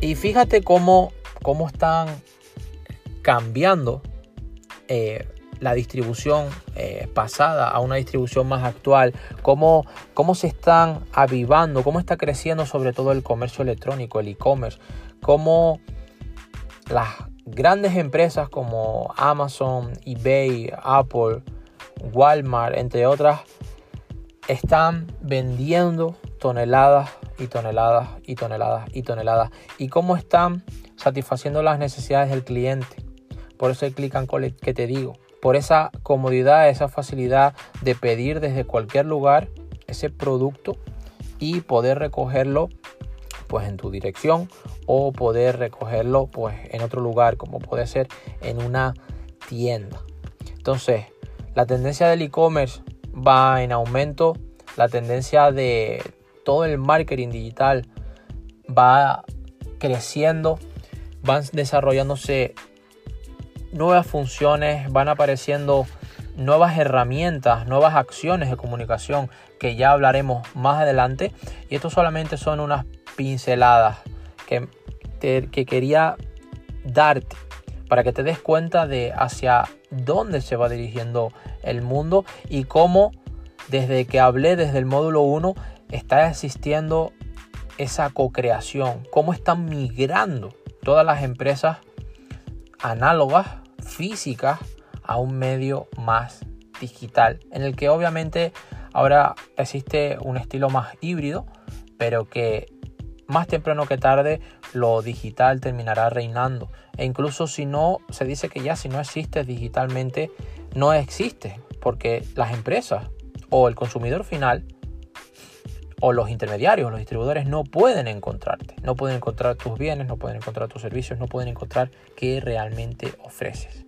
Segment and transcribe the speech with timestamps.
[0.00, 1.12] Y fíjate cómo,
[1.42, 2.08] cómo están
[3.22, 4.02] cambiando
[4.88, 5.28] eh,
[5.60, 9.84] la distribución eh, pasada a una distribución más actual, cómo,
[10.14, 14.78] cómo se están avivando, cómo está creciendo sobre todo el comercio electrónico, el e-commerce,
[15.20, 15.80] cómo
[16.90, 17.10] las
[17.44, 21.42] grandes empresas como Amazon, eBay, Apple,
[22.12, 23.40] Walmart, entre otras,
[24.48, 27.10] están vendiendo toneladas
[27.40, 30.62] y toneladas y toneladas y toneladas y cómo están
[30.96, 32.96] satisfaciendo las necesidades del cliente.
[33.56, 37.94] Por eso el click and collect que te digo, por esa comodidad, esa facilidad de
[37.94, 39.48] pedir desde cualquier lugar
[39.86, 40.76] ese producto
[41.38, 42.68] y poder recogerlo
[43.48, 44.48] pues en tu dirección
[44.86, 48.06] o poder recogerlo pues en otro lugar como puede ser
[48.42, 48.94] en una
[49.48, 50.00] tienda.
[50.56, 51.06] Entonces,
[51.54, 54.36] la tendencia del e-commerce va en aumento,
[54.76, 56.02] la tendencia de
[56.50, 57.86] todo el marketing digital
[58.68, 59.22] va
[59.78, 60.58] creciendo,
[61.22, 62.56] van desarrollándose
[63.70, 65.86] nuevas funciones, van apareciendo
[66.34, 71.30] nuevas herramientas, nuevas acciones de comunicación que ya hablaremos más adelante.
[71.68, 72.84] Y esto solamente son unas
[73.16, 73.98] pinceladas
[74.48, 74.66] que,
[75.20, 76.16] que quería
[76.82, 77.36] darte
[77.88, 81.32] para que te des cuenta de hacia dónde se va dirigiendo
[81.62, 83.12] el mundo y cómo
[83.68, 85.54] desde que hablé desde el módulo 1
[85.90, 87.12] está existiendo
[87.78, 90.50] esa co-creación, cómo están migrando
[90.82, 91.78] todas las empresas
[92.82, 93.46] análogas,
[93.82, 94.58] físicas,
[95.02, 96.44] a un medio más
[96.80, 98.52] digital, en el que obviamente
[98.92, 101.46] ahora existe un estilo más híbrido,
[101.98, 102.66] pero que
[103.26, 104.40] más temprano que tarde
[104.72, 106.70] lo digital terminará reinando.
[106.96, 110.30] E incluso si no, se dice que ya si no existe digitalmente,
[110.74, 113.08] no existe, porque las empresas
[113.48, 114.64] o el consumidor final
[116.00, 120.38] o los intermediarios, los distribuidores no pueden encontrarte, no pueden encontrar tus bienes, no pueden
[120.38, 123.84] encontrar tus servicios, no pueden encontrar qué realmente ofreces.